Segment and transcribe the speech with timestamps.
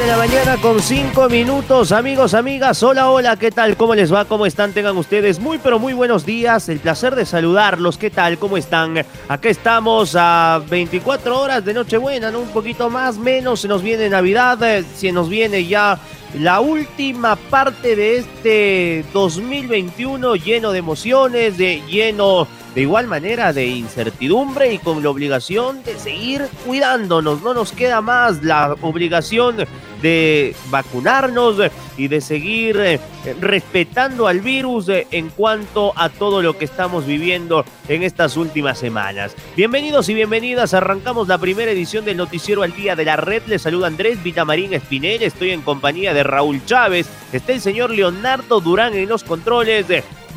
[0.00, 2.82] de la mañana con 5 minutos, amigos, amigas.
[2.82, 3.76] Hola, hola, ¿qué tal?
[3.76, 4.24] ¿Cómo les va?
[4.24, 4.72] ¿Cómo están?
[4.72, 6.70] Tengan ustedes muy, pero muy buenos días.
[6.70, 7.98] El placer de saludarlos.
[7.98, 8.38] ¿Qué tal?
[8.38, 9.04] ¿Cómo están?
[9.28, 12.40] Acá estamos a 24 horas de Nochebuena, ¿no?
[12.40, 13.60] Un poquito más, menos.
[13.60, 15.98] Se nos viene Navidad, eh, se nos viene ya
[16.38, 23.66] la última parte de este 2021 lleno de emociones, de lleno de igual manera de
[23.66, 27.42] incertidumbre y con la obligación de seguir cuidándonos.
[27.42, 29.56] No nos queda más la obligación
[30.02, 31.56] de vacunarnos
[31.96, 33.00] y de seguir eh,
[33.40, 38.78] respetando al virus eh, en cuanto a todo lo que estamos viviendo en estas últimas
[38.78, 39.34] semanas.
[39.56, 43.42] Bienvenidos y bienvenidas, arrancamos la primera edición del Noticiero al Día de la Red.
[43.46, 48.60] Les saluda Andrés Vitamarín Espinel, estoy en compañía de Raúl Chávez, está el señor Leonardo
[48.60, 49.86] Durán en los controles.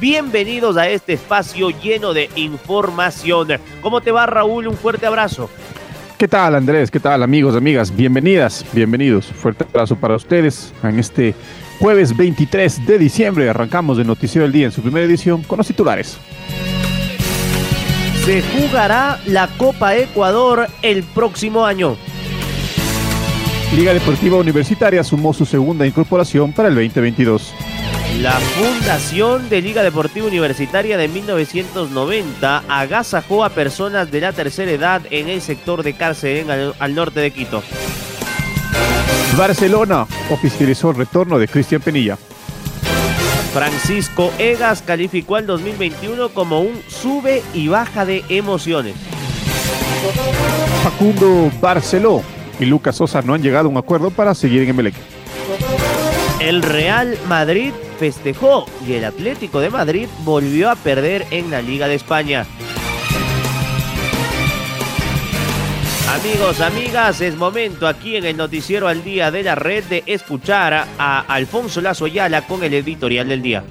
[0.03, 3.47] Bienvenidos a este espacio lleno de información.
[3.79, 4.67] ¿Cómo te va Raúl?
[4.67, 5.49] Un fuerte abrazo.
[6.17, 6.91] ¿Qué tal Andrés?
[6.91, 7.95] ¿Qué tal amigos, amigas?
[7.95, 9.27] Bienvenidas, bienvenidos.
[9.27, 11.33] Fuerte abrazo para ustedes en este
[11.79, 13.49] jueves 23 de diciembre.
[13.49, 16.17] Arrancamos el Noticiero del Día en su primera edición con los titulares.
[18.25, 21.95] Se jugará la Copa Ecuador el próximo año.
[23.73, 27.53] Liga Deportiva Universitaria sumó su segunda incorporación para el 2022.
[28.21, 35.01] La Fundación de Liga Deportiva Universitaria de 1990 agasajó a personas de la tercera edad
[35.09, 37.63] en el sector de cárcel al, al norte de Quito.
[39.37, 42.17] Barcelona oficializó el retorno de Cristian Penilla.
[43.51, 48.95] Francisco Egas calificó al 2021 como un sube y baja de emociones.
[50.83, 52.23] Facundo Barceló
[52.59, 54.95] y Lucas Sosa no han llegado a un acuerdo para seguir en Emelec.
[56.43, 61.87] El Real Madrid festejó y el Atlético de Madrid volvió a perder en la Liga
[61.87, 62.45] de España.
[66.09, 70.85] Amigos, amigas, es momento aquí en el Noticiero al Día de la Red de escuchar
[70.97, 73.63] a Alfonso Lazo Ayala con el editorial del día.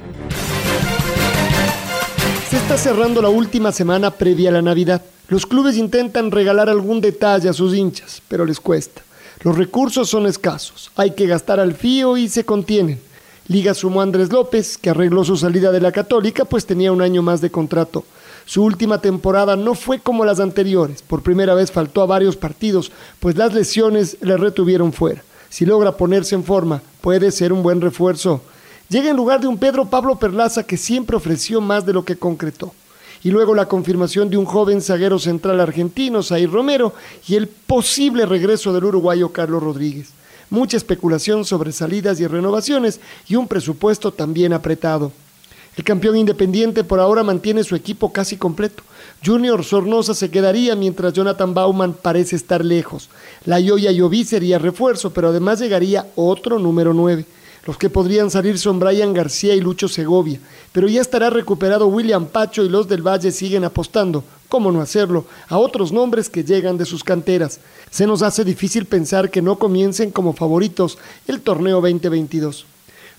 [2.48, 5.02] Se está cerrando la última semana previa a la Navidad.
[5.28, 9.02] Los clubes intentan regalar algún detalle a sus hinchas, pero les cuesta.
[9.42, 13.00] Los recursos son escasos, hay que gastar al fío y se contienen.
[13.48, 17.02] Liga sumó a Andrés López, que arregló su salida de la Católica, pues tenía un
[17.02, 18.04] año más de contrato.
[18.44, 21.02] Su última temporada no fue como las anteriores.
[21.02, 25.24] Por primera vez faltó a varios partidos, pues las lesiones le retuvieron fuera.
[25.48, 28.42] Si logra ponerse en forma, puede ser un buen refuerzo.
[28.88, 32.16] Llega en lugar de un Pedro Pablo Perlaza que siempre ofreció más de lo que
[32.16, 32.72] concretó
[33.24, 36.92] y luego la confirmación de un joven zaguero central argentino, Zair Romero,
[37.26, 40.08] y el posible regreso del uruguayo Carlos Rodríguez.
[40.50, 45.12] Mucha especulación sobre salidas y renovaciones y un presupuesto también apretado.
[45.76, 48.82] El campeón independiente por ahora mantiene su equipo casi completo.
[49.24, 53.08] Junior Sornosa se quedaría mientras Jonathan Bauman parece estar lejos.
[53.46, 57.24] La Yoya Yoví sería refuerzo, pero además llegaría otro número 9.
[57.64, 60.40] Los que podrían salir son Brian García y Lucho Segovia,
[60.72, 65.26] pero ya estará recuperado William Pacho y los del Valle siguen apostando, cómo no hacerlo,
[65.48, 67.60] a otros nombres que llegan de sus canteras.
[67.88, 72.66] Se nos hace difícil pensar que no comiencen como favoritos el torneo 2022.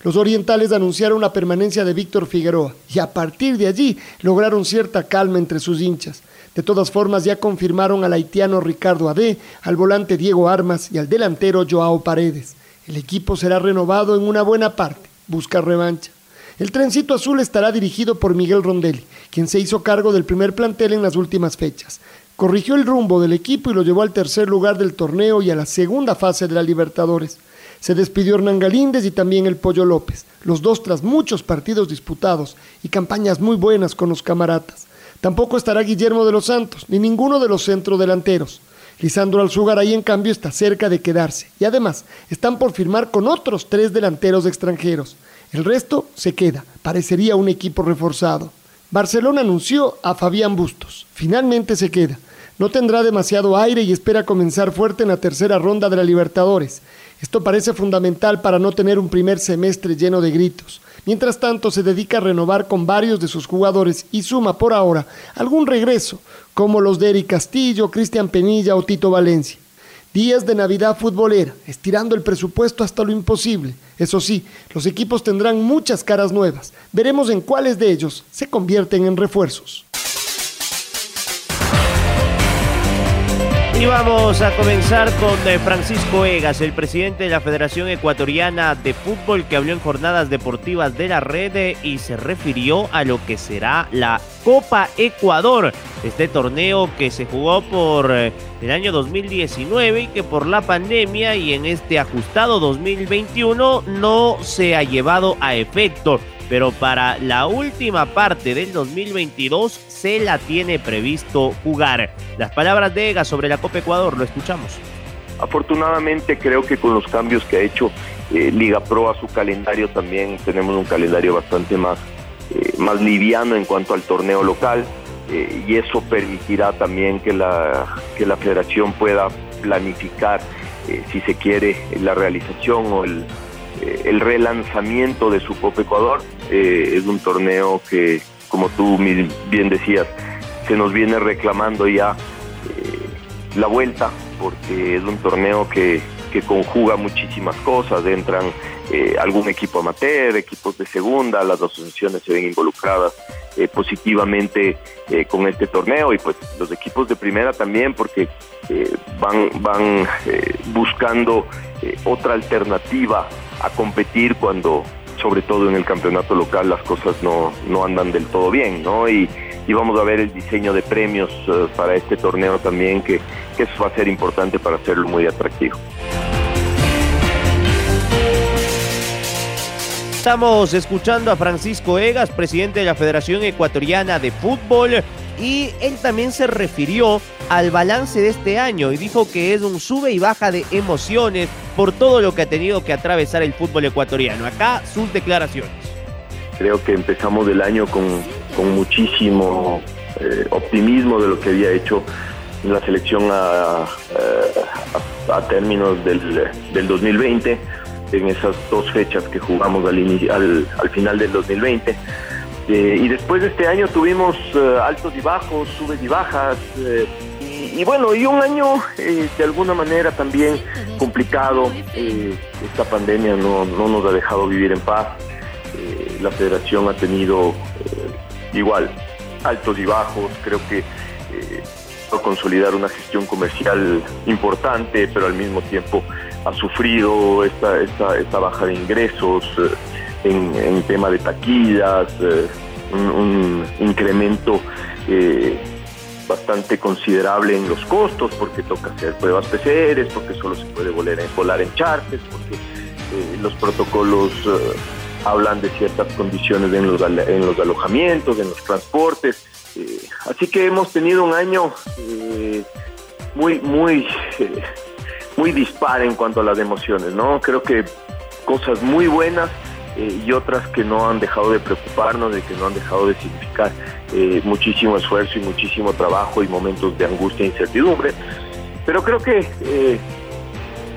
[0.04, 5.04] Los orientales anunciaron la permanencia de Víctor Figueroa y a partir de allí lograron cierta
[5.04, 6.22] calma entre sus hinchas.
[6.54, 11.08] De todas formas ya confirmaron al haitiano Ricardo Ade, al volante Diego Armas y al
[11.08, 12.56] delantero Joao Paredes.
[12.86, 16.12] El equipo será renovado en una buena parte, busca revancha.
[16.60, 20.92] El trencito azul estará dirigido por Miguel Rondelli, quien se hizo cargo del primer plantel
[20.92, 22.02] en las últimas fechas.
[22.36, 25.56] Corrigió el rumbo del equipo y lo llevó al tercer lugar del torneo y a
[25.56, 27.38] la segunda fase de la Libertadores.
[27.80, 32.58] Se despidió Hernán Galíndez y también el Pollo López, los dos tras muchos partidos disputados
[32.84, 34.88] y campañas muy buenas con los camaratas.
[35.22, 38.60] Tampoco estará Guillermo de los Santos, ni ninguno de los centrodelanteros.
[39.04, 41.50] Lisandro Alzugaray, en cambio, está cerca de quedarse.
[41.60, 45.18] Y además, están por firmar con otros tres delanteros extranjeros.
[45.52, 46.64] El resto se queda.
[46.82, 48.54] Parecería un equipo reforzado.
[48.92, 51.06] Barcelona anunció a Fabián Bustos.
[51.14, 52.18] Finalmente se queda.
[52.58, 56.82] No tendrá demasiado aire y espera comenzar fuerte en la tercera ronda de la Libertadores.
[57.22, 60.80] Esto parece fundamental para no tener un primer semestre lleno de gritos.
[61.06, 65.06] Mientras tanto, se dedica a renovar con varios de sus jugadores y suma por ahora
[65.36, 66.20] algún regreso,
[66.54, 69.58] como los de Eric Castillo, Cristian Penilla o Tito Valencia.
[70.14, 73.74] Días de Navidad futbolera, estirando el presupuesto hasta lo imposible.
[73.98, 76.72] Eso sí, los equipos tendrán muchas caras nuevas.
[76.92, 79.86] Veremos en cuáles de ellos se convierten en refuerzos.
[83.84, 88.94] Y vamos a comenzar con eh, Francisco Egas, el presidente de la Federación Ecuatoriana de
[88.94, 93.20] Fútbol, que habló en jornadas deportivas de la red eh, y se refirió a lo
[93.26, 98.32] que será la Copa Ecuador, este torneo que se jugó por eh,
[98.62, 104.78] el año 2019 y que por la pandemia y en este ajustado 2021 no se
[104.78, 111.54] ha llevado a efecto pero para la última parte del 2022 se la tiene previsto
[111.64, 112.14] jugar.
[112.38, 114.78] Las palabras de Ega sobre la Copa Ecuador, lo escuchamos.
[115.40, 117.92] Afortunadamente creo que con los cambios que ha hecho
[118.34, 122.00] eh, Liga Pro a su calendario también tenemos un calendario bastante más,
[122.54, 124.86] eh, más liviano en cuanto al torneo local
[125.32, 127.86] eh, y eso permitirá también que la,
[128.18, 129.28] que la federación pueda
[129.62, 130.42] planificar
[131.12, 133.26] si se quiere la realización o el,
[134.06, 136.22] el relanzamiento de su Copa Ecuador.
[136.50, 140.08] es un torneo que, como tú bien decías,
[140.68, 142.16] se nos viene reclamando ya
[143.56, 146.02] la vuelta porque es un torneo que,
[146.48, 148.52] conjuga muchísimas cosas, entran
[148.92, 153.14] eh, algún equipo amateur, equipos de segunda, las asociaciones se ven involucradas
[153.56, 154.76] eh, positivamente
[155.12, 158.28] eh, con este torneo y pues los equipos de primera también porque
[159.20, 160.08] van, van
[160.74, 161.46] buscando
[162.04, 163.28] otra alternativa
[163.62, 164.84] a competir cuando
[165.22, 169.08] sobre todo en el campeonato local las cosas no, no andan del todo bien, ¿no?
[169.08, 169.30] Y,
[169.68, 173.22] y vamos a ver el diseño de premios eh, para este torneo también, que,
[173.56, 175.78] que eso va a ser importante para hacerlo muy atractivo.
[180.12, 185.04] Estamos escuchando a Francisco Egas, presidente de la Federación Ecuatoriana de Fútbol,
[185.40, 189.80] y él también se refirió al balance de este año y dijo que es un
[189.80, 193.86] sube y baja de emociones por todo lo que ha tenido que atravesar el fútbol
[193.86, 194.46] ecuatoriano.
[194.46, 195.72] Acá sus declaraciones.
[196.58, 198.22] Creo que empezamos el año con
[198.56, 199.82] con muchísimo
[200.20, 202.04] eh, optimismo de lo que había hecho
[202.64, 203.86] la selección a,
[205.30, 207.58] a, términos del, del, 2020,
[208.14, 209.98] en esas dos fechas que jugamos al,
[210.32, 211.96] al, al final del 2020.
[212.68, 216.58] Eh, y después de este año tuvimos eh, altos y bajos, subes y bajas.
[217.40, 220.62] y, bueno, y un año de alguna manera también
[220.98, 221.72] complicado.
[221.94, 225.08] esta pandemia no, no, nos ha dejado vivir en paz.
[226.22, 227.54] la federación ha tenido
[228.54, 228.90] igual,
[229.44, 231.64] altos y bajos, creo que eh,
[232.22, 236.04] consolidar una gestión comercial importante, pero al mismo tiempo
[236.46, 239.44] ha sufrido esta, esta, esta baja de ingresos
[240.24, 242.48] eh, en, tema de taquillas, eh,
[242.94, 244.60] un, incremento
[245.08, 245.58] eh,
[246.28, 251.18] bastante considerable en los costos, porque toca hacer pruebas PCR, porque solo se puede volar
[251.36, 252.58] volar en chartes, porque
[253.42, 254.32] los protocolos
[255.26, 259.46] hablan de ciertas condiciones en los, en los alojamientos, en los transportes.
[259.76, 260.00] Eh,
[260.30, 262.64] así que hemos tenido un año eh,
[263.36, 264.08] muy, muy,
[264.40, 264.64] eh,
[265.38, 267.40] muy dispar en cuanto a las emociones, ¿no?
[267.42, 267.86] Creo que
[268.46, 269.50] cosas muy buenas
[269.96, 273.72] y otras que no han dejado de preocuparnos, de que no han dejado de significar
[274.44, 278.12] muchísimo esfuerzo y muchísimo trabajo y momentos de angustia e incertidumbre.
[278.86, 279.48] Pero creo que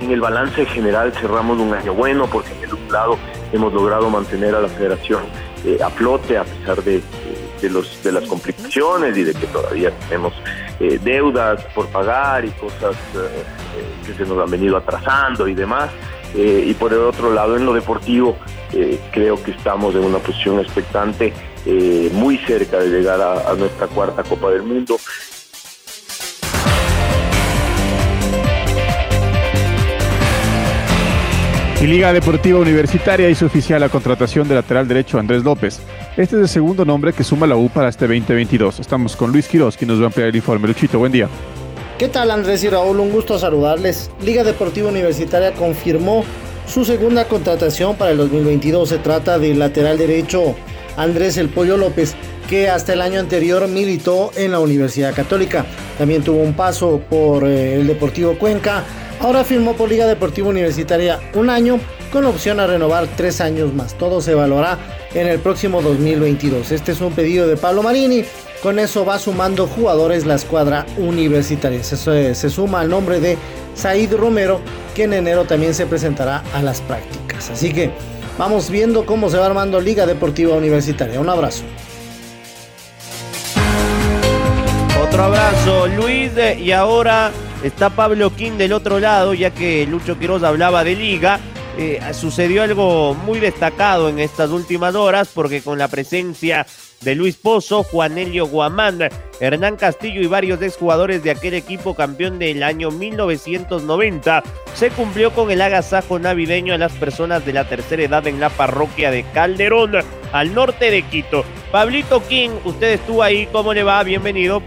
[0.01, 3.19] en el balance general cerramos un año bueno porque en el lado
[3.53, 5.23] hemos logrado mantener a la federación
[5.65, 7.03] eh, a flote a pesar de,
[7.63, 10.35] los, de las complicaciones y de que todavía tenemos
[10.81, 15.91] eh, deudas por pagar y cosas eh, que se nos han venido atrasando y demás.
[16.37, 18.37] Y por el otro lado, en lo deportivo,
[19.13, 21.33] creo que estamos en una posición expectante,
[22.13, 24.97] muy cerca de llegar a nuestra cuarta Copa del Mundo
[31.79, 35.79] Y Liga Deportiva Universitaria hizo oficial la contratación de lateral derecho Andrés López.
[36.17, 38.81] Este es el segundo nombre que suma la U para este 2022.
[38.81, 40.69] Estamos con Luis Quiroz, quien nos va a ampliar el informe.
[40.69, 41.29] Luchito, buen día.
[41.99, 43.01] ¿Qué tal Andrés y Raúl?
[43.01, 44.11] Un gusto saludarles.
[44.23, 46.25] Liga Deportiva Universitaria confirmó
[46.67, 48.87] su segunda contratación para el 2022.
[48.87, 50.55] Se trata del lateral derecho
[50.99, 52.15] Andrés El Pollo López,
[52.51, 55.65] que hasta el año anterior militó en la Universidad Católica.
[55.97, 58.85] También tuvo un paso por eh, el Deportivo Cuenca
[59.21, 61.81] Ahora firmó por Liga Deportiva Universitaria un año
[62.13, 63.97] con opción a renovar tres años más.
[63.97, 64.79] Todo se evaluará
[65.15, 66.71] en el próximo 2022.
[66.71, 68.25] Este es un pedido de Pablo Marini
[68.63, 71.83] Con eso va sumando jugadores la escuadra universitaria.
[71.83, 73.37] Se, suma al nombre de
[73.75, 74.61] Said Romero,
[74.95, 77.51] que en enero también se presentará a las prácticas.
[77.51, 77.91] Así que
[78.39, 81.21] vamos viendo cómo se va armando Liga Deportiva Universitaria.
[81.21, 81.65] Un abrazo.
[85.07, 86.33] Otro abrazo, Luis.
[86.59, 87.31] Y ahora
[87.63, 91.41] está Pablo King del otro lado, ya que Lucho Quiroz hablaba de liga.
[91.79, 96.67] Eh, sucedió algo muy destacado en estas últimas horas, porque con la presencia
[97.01, 98.99] de Luis Pozo, Juan Elio Guamán,
[99.41, 104.43] Hernán Castillo y varios exjugadores de aquel equipo campeón del año 1990,
[104.75, 108.51] se cumplió con el agasajo navideño a las personas de la tercera edad en la
[108.51, 109.93] parroquia de Calderón,
[110.33, 111.45] al norte de Quito.
[111.71, 114.03] Pablito King, usted estuvo ahí, ¿cómo le va?
[114.03, 114.63] Bienvenido.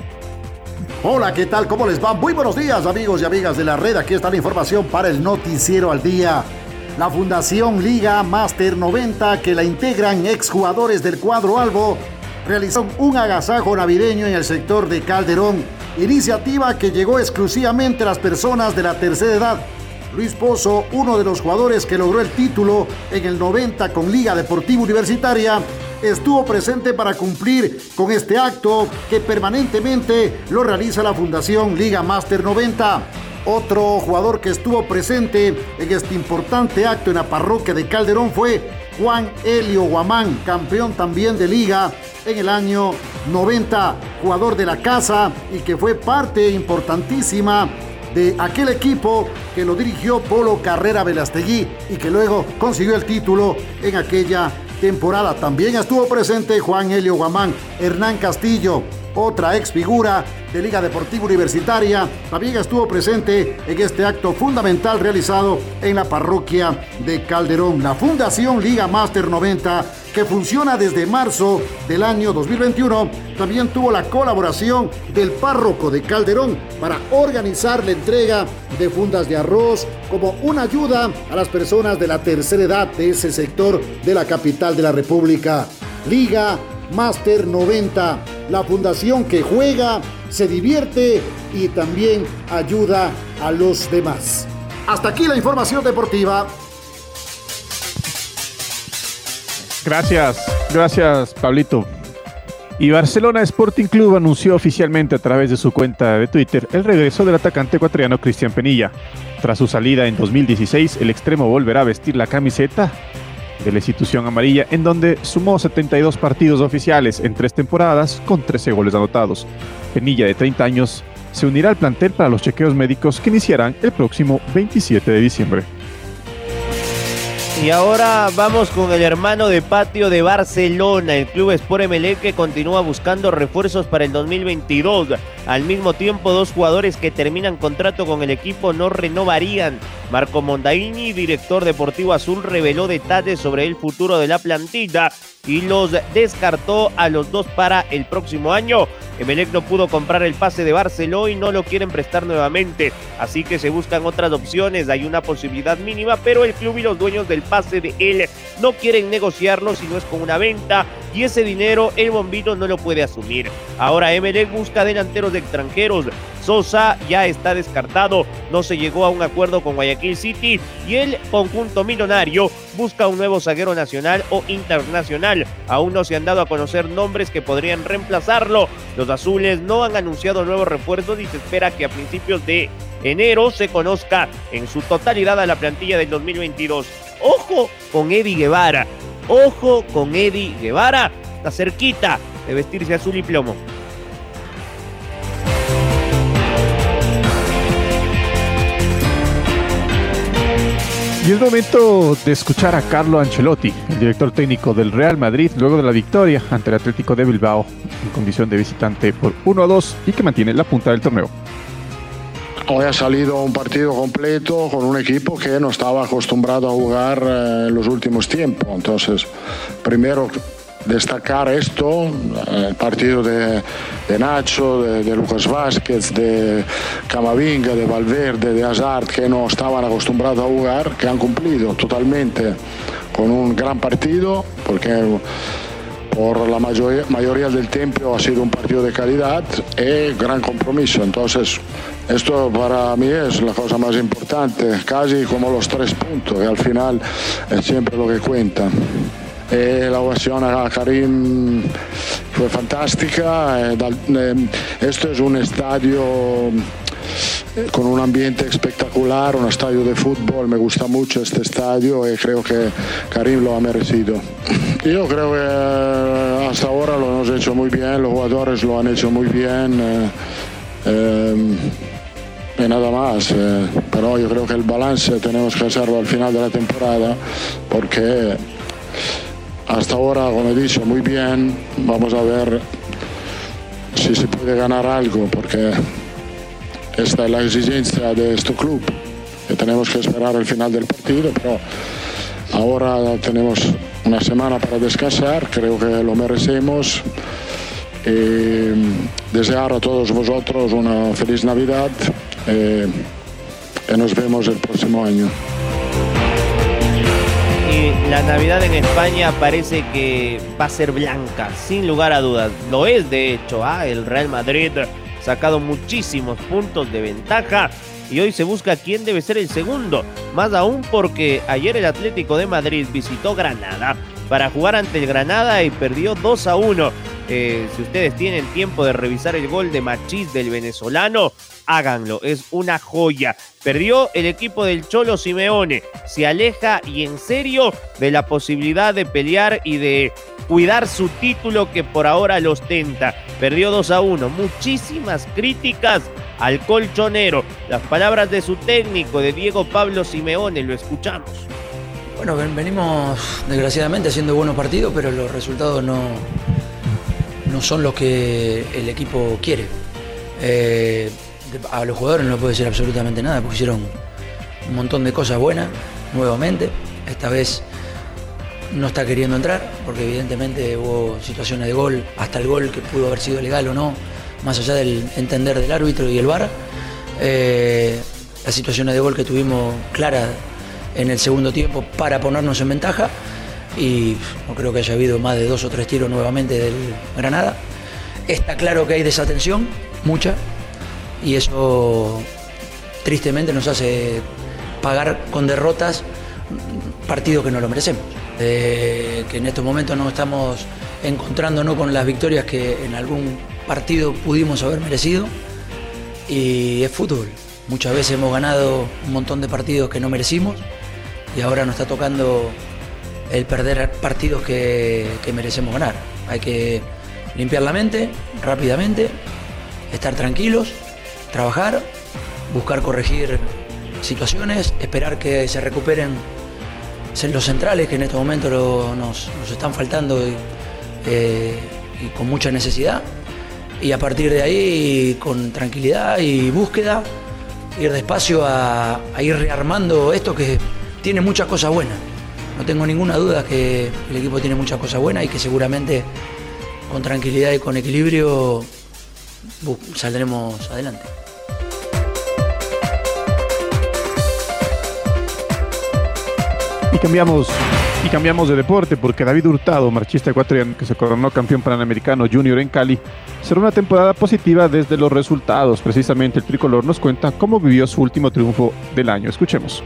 [1.02, 1.66] Hola, ¿qué tal?
[1.68, 2.14] ¿Cómo les va?
[2.14, 3.96] Muy buenos días, amigos y amigas de la red.
[3.96, 6.44] Aquí está la información para el Noticiero al Día.
[6.98, 11.98] La Fundación Liga Master 90, que la integran exjugadores del cuadro Albo,
[12.50, 15.64] realizó un agasajo navideño en el sector de Calderón,
[16.00, 19.66] iniciativa que llegó exclusivamente a las personas de la tercera edad.
[20.16, 24.34] Luis Pozo, uno de los jugadores que logró el título en el 90 con Liga
[24.34, 25.62] Deportiva Universitaria,
[26.02, 32.44] estuvo presente para cumplir con este acto que permanentemente lo realiza la Fundación Liga Master
[32.44, 33.04] 90.
[33.46, 38.79] Otro jugador que estuvo presente en este importante acto en la parroquia de Calderón fue
[39.00, 41.92] Juan Helio Guamán, campeón también de liga
[42.26, 42.92] en el año
[43.32, 47.70] 90, jugador de la casa y que fue parte importantísima
[48.14, 53.56] de aquel equipo que lo dirigió Polo Carrera Velastegui y que luego consiguió el título
[53.82, 54.52] en aquella
[54.82, 55.34] temporada.
[55.36, 58.84] También estuvo presente Juan Helio Guamán, Hernán Castillo,
[59.16, 65.60] otra ex figura de Liga Deportiva Universitaria, también estuvo presente en este acto fundamental realizado
[65.82, 67.84] en la parroquia de Calderón.
[67.84, 74.04] La Fundación Liga Master 90, que funciona desde marzo del año 2021, también tuvo la
[74.04, 78.46] colaboración del párroco de Calderón para organizar la entrega
[78.78, 83.10] de fundas de arroz como una ayuda a las personas de la tercera edad de
[83.10, 85.68] ese sector de la capital de la República.
[86.10, 86.58] Liga
[86.94, 88.20] Master 90,
[88.50, 91.22] la fundación que juega, se divierte
[91.54, 94.48] y también ayuda a los demás.
[94.88, 96.48] Hasta aquí la información deportiva.
[99.86, 100.38] Gracias,
[100.74, 101.86] gracias Pablito.
[102.80, 107.26] Y Barcelona Sporting Club anunció oficialmente a través de su cuenta de Twitter el regreso
[107.26, 108.92] del atacante ecuatoriano Cristian Penilla.
[109.42, 112.92] Tras su salida en 2016, el extremo volverá a vestir la camiseta
[113.64, 118.72] de la institución amarilla, en donde sumó 72 partidos oficiales en tres temporadas con 13
[118.72, 119.46] goles anotados.
[119.94, 123.92] Penilla, de 30 años, se unirá al plantel para los chequeos médicos que iniciarán el
[123.92, 125.79] próximo 27 de diciembre.
[127.62, 132.32] Y ahora vamos con el hermano de patio de Barcelona, el club Sport Emelec que
[132.32, 135.10] continúa buscando refuerzos para el 2022.
[135.46, 139.78] Al mismo tiempo, dos jugadores que terminan contrato con el equipo no renovarían.
[140.10, 145.12] Marco Mondaini, director deportivo azul, reveló detalles sobre el futuro de la plantilla
[145.46, 148.88] y los descartó a los dos para el próximo año.
[149.20, 153.44] Emelec no pudo comprar el pase de Barcelona y no lo quieren prestar nuevamente, así
[153.44, 154.90] que se buscan otras opciones.
[154.90, 158.30] Hay una posibilidad mínima, pero el club y los dueños del pase de él
[158.62, 162.68] no quieren negociarlo si no es con una venta y ese dinero el bombino no
[162.68, 163.50] lo puede asumir.
[163.78, 166.06] Ahora Emelec busca delanteros de extranjeros.
[166.44, 171.18] Sosa ya está descartado, no se llegó a un acuerdo con Guayaquil City y el
[171.32, 175.46] conjunto millonario busca un nuevo zaguero nacional o internacional.
[175.68, 178.68] Aún no se han dado a conocer nombres que podrían reemplazarlo.
[178.98, 182.70] Los azules no han anunciado nuevos refuerzos y se espera que a principios de
[183.04, 187.09] enero se conozca en su totalidad a la plantilla del 2022.
[187.22, 188.86] Ojo con Eddie Guevara.
[189.28, 191.12] Ojo con Eddie Guevara.
[191.38, 193.56] Está cerquita de vestirse azul y plomo.
[201.30, 205.78] Y es momento de escuchar a Carlo Ancelotti, el director técnico del Real Madrid, luego
[205.78, 207.68] de la victoria ante el Atlético de Bilbao
[208.04, 211.30] en condición de visitante por 1 a 2 y que mantiene la punta del torneo.
[212.72, 217.18] Hoy ha salido un partido completo con un equipo que no estaba acostumbrado a jugar
[217.26, 218.70] eh, en los últimos tiempos.
[218.72, 219.26] Entonces,
[219.82, 220.28] primero
[220.86, 222.12] destacar esto,
[222.48, 223.64] el partido de,
[224.20, 226.64] Nacho, de, Lucas Vázquez, de
[227.08, 232.54] Camavinga, de Valverde, de Hazard, que no estaban acostumbrados a jugar, que han cumplido totalmente
[233.12, 235.20] con un gran partido, porque
[236.20, 239.42] por la mayoría, mayoría del tiempo ha sido un partido de calidad
[239.78, 241.02] y gran compromiso.
[241.02, 241.62] Entonces,
[242.10, 246.58] esto para mí es la cosa más importante, casi como los tres puntos, que al
[246.58, 247.00] final
[247.50, 248.68] es siempre lo que cuenta.
[249.50, 251.64] e la ovación a Karim
[252.34, 253.72] fue fantástica.
[254.82, 256.52] Esto es un estadio
[257.72, 260.48] con un ambiente espectacular, un estadio de fútbol.
[260.48, 262.70] Me gusta mucho este estadio y creo que
[263.10, 264.22] Karim lo ha merecido.
[264.84, 269.12] Yo creo que hasta ahora lo hemos hecho muy bien, los jugadores lo han hecho
[269.12, 269.80] muy bien.
[269.80, 270.10] Eh,
[270.86, 271.58] eh,
[272.58, 276.34] y nada más, eh, pero yo creo que el balance tenemos que hacerlo al final
[276.34, 277.16] de la temporada
[277.70, 278.36] porque
[279.68, 281.56] hasta ahora, como he dicho, muy bien.
[281.78, 282.60] Vamos a ver
[283.96, 285.72] si se puede ganar algo porque
[287.02, 288.82] esta es la exigencia de este club,
[289.48, 291.60] que tenemos que esperar el final del partido, pero
[292.54, 293.60] ahora tenemos
[294.06, 297.02] una semana para descansar, creo que lo merecemos.
[298.06, 298.72] Y
[299.34, 301.92] desear a todos vosotros una feliz Navidad
[302.48, 302.88] eh,
[303.94, 305.30] y nos vemos el próximo año.
[308.10, 312.52] La Navidad en España parece que va a ser blanca, sin lugar a dudas.
[312.72, 313.86] Lo es, de hecho, ¿ah?
[313.86, 314.72] el Real Madrid
[315.30, 317.70] sacado muchísimos puntos de ventaja
[318.10, 322.36] y hoy se busca quién debe ser el segundo, más aún porque ayer el Atlético
[322.36, 323.96] de Madrid visitó Granada
[324.28, 326.92] para jugar ante el Granada y perdió 2 a 1.
[327.32, 331.32] Eh, si ustedes tienen tiempo de revisar el gol de Machís del venezolano,
[331.68, 333.38] háganlo, es una joya.
[333.64, 339.06] Perdió el equipo del Cholo Simeone, se aleja y en serio de la posibilidad de
[339.06, 340.12] pelear y de
[340.48, 343.14] cuidar su título que por ahora lo ostenta.
[343.40, 346.02] Perdió 2 a 1, muchísimas críticas
[346.40, 347.44] al colchonero.
[347.70, 351.30] Las palabras de su técnico, de Diego Pablo Simeone, lo escuchamos.
[352.18, 356.02] Bueno, venimos desgraciadamente haciendo buenos partidos, pero los resultados no,
[357.52, 359.66] no son los que el equipo quiere.
[360.42, 361.10] Eh,
[361.72, 363.82] a los jugadores no les puedo decir absolutamente nada, porque hicieron
[364.68, 365.68] un montón de cosas buenas
[366.14, 366.70] nuevamente.
[367.08, 367.64] Esta vez
[368.74, 373.08] no está queriendo entrar, porque evidentemente hubo situaciones de gol, hasta el gol que pudo
[373.08, 373.94] haber sido legal o no,
[374.44, 376.48] más allá del entender del árbitro y el VAR.
[377.20, 378.00] Eh,
[378.46, 380.30] las situaciones de gol que tuvimos claras
[380.96, 383.10] en el segundo tiempo para ponernos en ventaja
[383.78, 386.74] y no creo que haya habido más de dos o tres tiros nuevamente del
[387.16, 387.58] Granada.
[388.28, 389.68] Está claro que hay desatención,
[390.04, 390.36] mucha,
[391.24, 392.22] y eso
[393.04, 394.22] tristemente nos hace
[394.82, 396.04] pagar con derrotas
[397.08, 398.02] partidos que no lo merecemos.
[398.38, 400.66] que en estos momentos no estamos
[401.04, 405.28] encontrándonos con las victorias que en algún partido pudimos haber merecido
[406.28, 407.28] y es fútbol.
[407.68, 410.56] Muchas veces hemos ganado un montón de partidos que no merecimos
[411.38, 412.50] y ahora nos está tocando
[413.32, 415.96] el perder partidos que, que merecemos ganar.
[416.28, 416.82] Hay que
[417.36, 418.10] limpiar la mente
[418.42, 419.10] rápidamente,
[419.94, 420.74] estar tranquilos
[421.32, 421.82] trabajar,
[422.54, 423.40] buscar corregir
[424.02, 426.16] situaciones, esperar que se recuperen
[427.34, 430.20] los centrales que en estos momentos nos, están faltando
[431.06, 431.60] eh,
[432.02, 433.02] y, con mucha necesidad.
[433.82, 437.04] Y a partir de ahí, con tranquilidad y búsqueda,
[437.80, 440.58] ir despacio a, a ir rearmando esto que
[441.02, 441.98] tiene muchas cosas buenas.
[442.60, 446.04] No tengo ninguna duda que el equipo tiene muchas cosas buenas y que seguramente
[446.92, 448.66] con tranquilidad y con equilibrio
[449.96, 451.04] saldremos adelante.
[456.92, 457.48] Y cambiamos,
[458.06, 462.60] y cambiamos de deporte porque David Hurtado, marchista ecuatoriano que se coronó campeón panamericano junior
[462.60, 463.00] en Cali,
[463.42, 465.80] será una temporada positiva desde los resultados.
[465.80, 469.30] Precisamente el tricolor nos cuenta cómo vivió su último triunfo del año.
[469.30, 469.82] Escuchemos.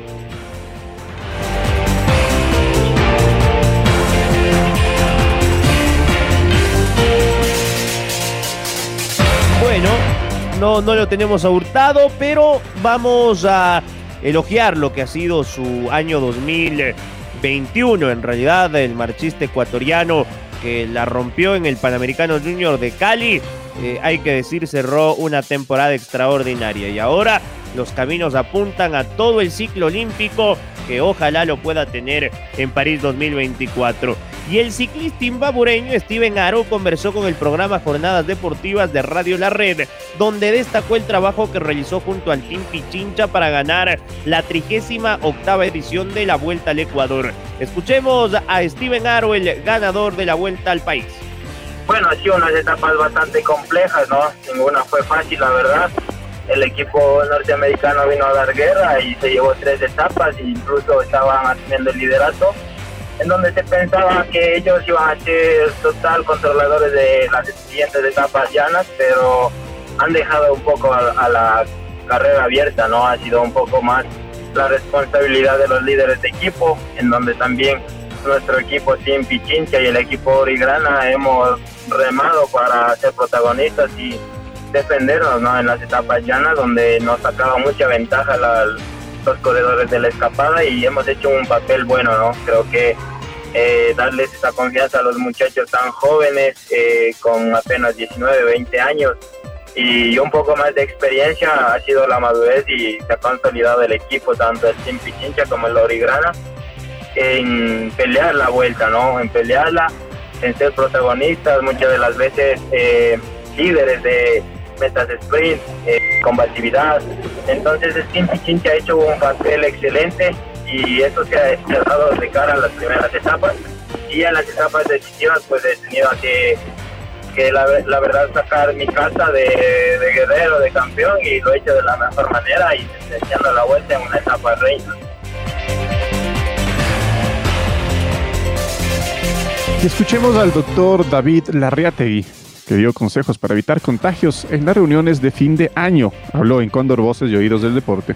[10.60, 13.82] No, no lo tenemos a Hurtado, pero vamos a
[14.22, 18.12] elogiar lo que ha sido su año 2021.
[18.12, 20.26] En realidad, el marchista ecuatoriano
[20.62, 23.42] que la rompió en el Panamericano Junior de Cali,
[23.82, 26.90] eh, hay que decir, cerró una temporada extraordinaria.
[26.90, 27.42] Y ahora
[27.76, 30.58] los caminos apuntan a todo el ciclo olímpico
[30.88, 34.16] que ojalá lo pueda tener en París 2024.
[34.52, 39.50] Y el ciclista imbabureño Steven Aro conversó con el programa Jornadas Deportivas de Radio La
[39.50, 39.88] Red,
[40.20, 45.66] donde destacó el trabajo que realizó junto al Team Pichincha para ganar la trigésima octava
[45.66, 47.32] edición de la Vuelta al Ecuador.
[47.60, 51.06] Escuchemos a Steven Aro, el ganador de la Vuelta al país.
[51.88, 54.22] Bueno, ha sido unas etapas bastante complejas, ¿no?
[54.54, 55.90] Ninguna fue fácil, la verdad.
[56.48, 61.48] El equipo norteamericano vino a dar guerra y se llevó tres etapas e incluso estaban
[61.48, 62.54] asumiendo el liderato
[63.20, 68.52] en donde se pensaba que ellos iban a ser total controladores de las siguientes etapas
[68.52, 69.52] llanas, pero
[70.00, 71.64] han dejado un poco a, la
[72.08, 73.06] carrera abierta, ¿no?
[73.08, 74.06] Ha sido un poco más
[74.54, 77.82] la responsabilidad de los líderes de equipo, en donde también
[78.26, 84.18] nuestro equipo Team Pichincha y el equipo Origrana hemos remado para ser protagonistas y
[84.74, 85.58] defendernos ¿no?
[85.58, 88.66] en las etapas llanas donde nos sacaba mucha ventaja la,
[89.26, 92.32] los corredores de la escapada y hemos hecho un papel bueno, ¿no?
[92.46, 92.98] Creo que
[93.54, 99.16] eh, darles esa confianza a los muchachos tan jóvenes, eh, con apenas 19, 20 años
[99.76, 103.94] y un poco más de experiencia ha sido la madurez y se ha consolidado el
[103.94, 106.32] equipo, tanto el Team Pichincha como el Lorigrana,
[107.16, 109.20] en pelear la vuelta, ¿no?
[109.20, 109.88] En pelearla,
[110.42, 113.20] en ser protagonistas, muchas de las veces eh,
[113.56, 114.44] líderes de
[114.80, 117.02] metas de sprint, eh, combatividad.
[117.48, 118.30] Entonces el Team
[118.66, 120.36] ha hecho un papel excelente
[120.68, 123.54] y eso se ha, dado de cara a las primeras etapas
[124.10, 126.58] y a las etapas decisivas pues he tenido que,
[127.36, 129.44] que la, la verdad sacar mi casa de,
[130.00, 133.64] de, guerrero, de campeón y lo he hecho de la mejor manera y echando la
[133.64, 134.96] vuelta en una etapa reina.
[139.84, 142.26] Escuchemos al doctor David Larriategui,
[142.68, 146.12] que dio consejos para evitar contagios en las reuniones de fin de año.
[146.32, 148.16] Habló en Cóndor Voces y Oídos del Deporte.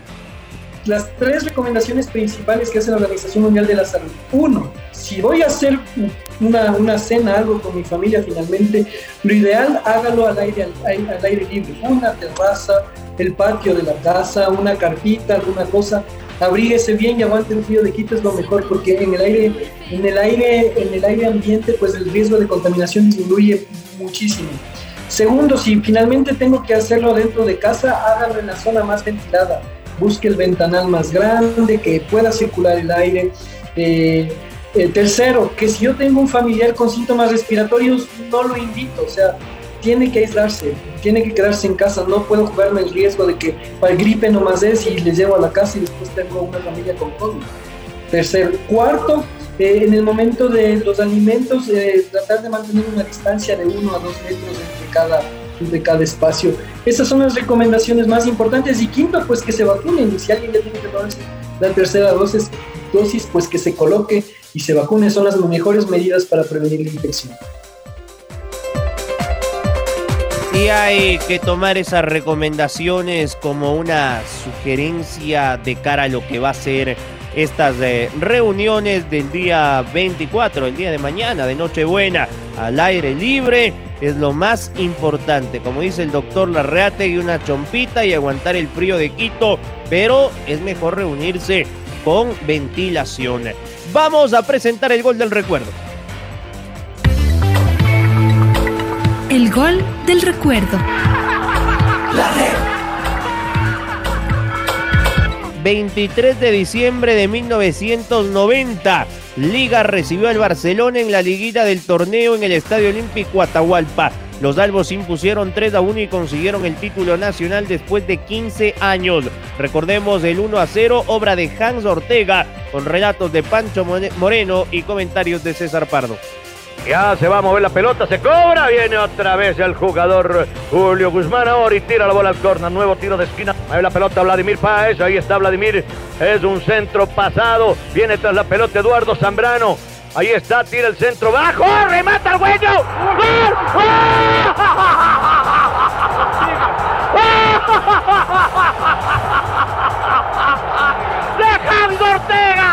[0.85, 4.09] Las tres recomendaciones principales que hace la Organización Mundial de la Salud.
[4.31, 5.77] Uno, si voy a hacer
[6.39, 8.85] una, una cena, algo con mi familia finalmente,
[9.23, 11.77] lo ideal hágalo al aire, al, al aire libre.
[11.83, 12.73] Una terraza,
[13.17, 16.05] el patio de la casa, una carpita, alguna cosa
[16.39, 19.71] abríguese bien y aguante el frío de Quito es lo mejor porque en el aire
[19.89, 23.65] en el aire en el aire ambiente pues el riesgo de contaminación disminuye
[23.97, 24.49] muchísimo.
[25.07, 29.61] Segundo si finalmente tengo que hacerlo dentro de casa hágalo en la zona más ventilada.
[29.99, 33.31] Busque el ventanal más grande que pueda circular el aire.
[33.75, 34.31] Eh,
[34.75, 39.03] eh, tercero que si yo tengo un familiar con síntomas respiratorios no lo invito.
[39.03, 39.37] O sea
[39.81, 43.55] tiene que aislarse, tiene que quedarse en casa, no puedo jugarme el riesgo de que
[43.79, 46.95] para gripe nomás es y les llevo a la casa y después tengo una familia
[46.95, 47.41] con COVID.
[48.09, 49.23] Tercer, cuarto,
[49.59, 53.95] eh, en el momento de los alimentos, eh, tratar de mantener una distancia de uno
[53.95, 55.21] a dos metros entre cada,
[55.59, 56.51] entre cada espacio.
[56.85, 58.81] Esas son las recomendaciones más importantes.
[58.81, 60.19] Y quinto, pues que se vacunen.
[60.19, 61.17] Si alguien ya tiene que tomarse
[61.59, 62.51] la tercera dosis,
[62.93, 65.09] dosis, pues que se coloque y se vacune.
[65.09, 67.33] Son las mejores medidas para prevenir la infección.
[70.57, 76.49] Y hay que tomar esas recomendaciones como una sugerencia de cara a lo que va
[76.49, 76.97] a ser
[77.35, 83.71] estas eh, reuniones del día 24, el día de mañana, de Nochebuena, al aire libre.
[84.01, 88.67] Es lo más importante, como dice el doctor Larreate, y una chompita y aguantar el
[88.67, 89.59] frío de Quito,
[89.91, 91.67] pero es mejor reunirse
[92.03, 93.43] con ventilación.
[93.93, 95.86] Vamos a presentar el gol del recuerdo.
[99.37, 100.79] El gol del recuerdo.
[102.15, 102.31] La
[105.61, 109.05] 23 de diciembre de 1990.
[109.35, 114.11] Liga recibió al Barcelona en la liguilla del torneo en el Estadio Olímpico Atahualpa.
[114.41, 119.25] Los albos impusieron 3 a 1 y consiguieron el título nacional después de 15 años.
[119.59, 123.85] Recordemos el 1 a 0, obra de Hans Ortega, con relatos de Pancho
[124.17, 126.17] Moreno y comentarios de César Pardo.
[126.85, 131.11] Ya se va a mover la pelota, se cobra, viene otra vez el jugador Julio
[131.11, 134.23] Guzmán ahora y tira la bola al corner, nuevo tiro de esquina, mueve la pelota
[134.23, 135.83] Vladimir Páez, ahí está Vladimir,
[136.19, 139.77] es un centro pasado, viene tras la pelota Eduardo Zambrano,
[140.15, 142.39] ahí está, tira el centro bajo, remata el
[151.37, 152.66] ¡De Ortega!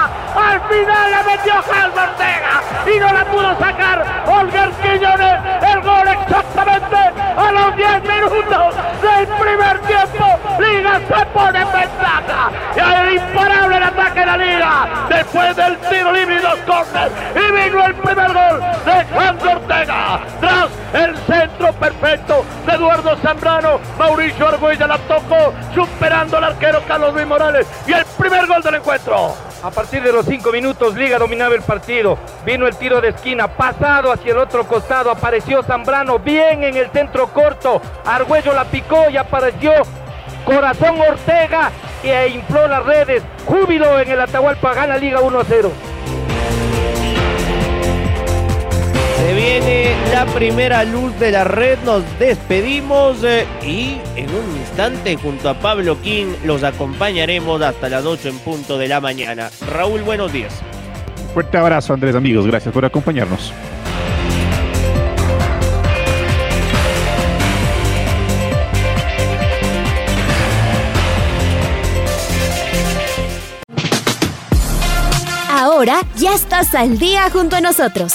[2.86, 5.40] Y no la pudo sacar Olger Quiñones.
[5.62, 6.96] El gol exactamente
[7.36, 10.38] a los 10 minutos del primer tiempo.
[10.58, 12.50] Liga se pone en ventaja.
[12.76, 14.88] Y hay imparable el ataque de la Liga.
[15.08, 17.12] Después del tiro libre y dos corners.
[17.34, 20.20] Y vino el primer gol de Hans Ortega.
[20.40, 23.80] Tras el centro perfecto de Eduardo Zambrano.
[23.98, 27.66] Mauricio Argüella la tocó superando al arquero Carlos Luis Morales.
[27.86, 29.53] Y el primer gol del encuentro.
[29.64, 32.18] A partir de los cinco minutos, Liga dominaba el partido.
[32.44, 35.10] Vino el tiro de esquina, pasado hacia el otro costado.
[35.10, 37.80] Apareció Zambrano bien en el centro corto.
[38.04, 39.72] Argüello la picó y apareció
[40.44, 41.70] Corazón Ortega
[42.02, 43.22] que infló las redes.
[43.46, 45.72] Júbilo en el Atahualpa, gana Liga 1 a 0.
[49.24, 55.16] Se viene la primera luz de la red, nos despedimos eh, y en un instante
[55.16, 59.48] junto a Pablo King los acompañaremos hasta las 8 en punto de la mañana.
[59.66, 60.52] Raúl, buenos días.
[61.32, 63.54] Fuerte abrazo Andrés amigos, gracias por acompañarnos.
[75.64, 78.14] ahora ya estás al día junto a nosotros.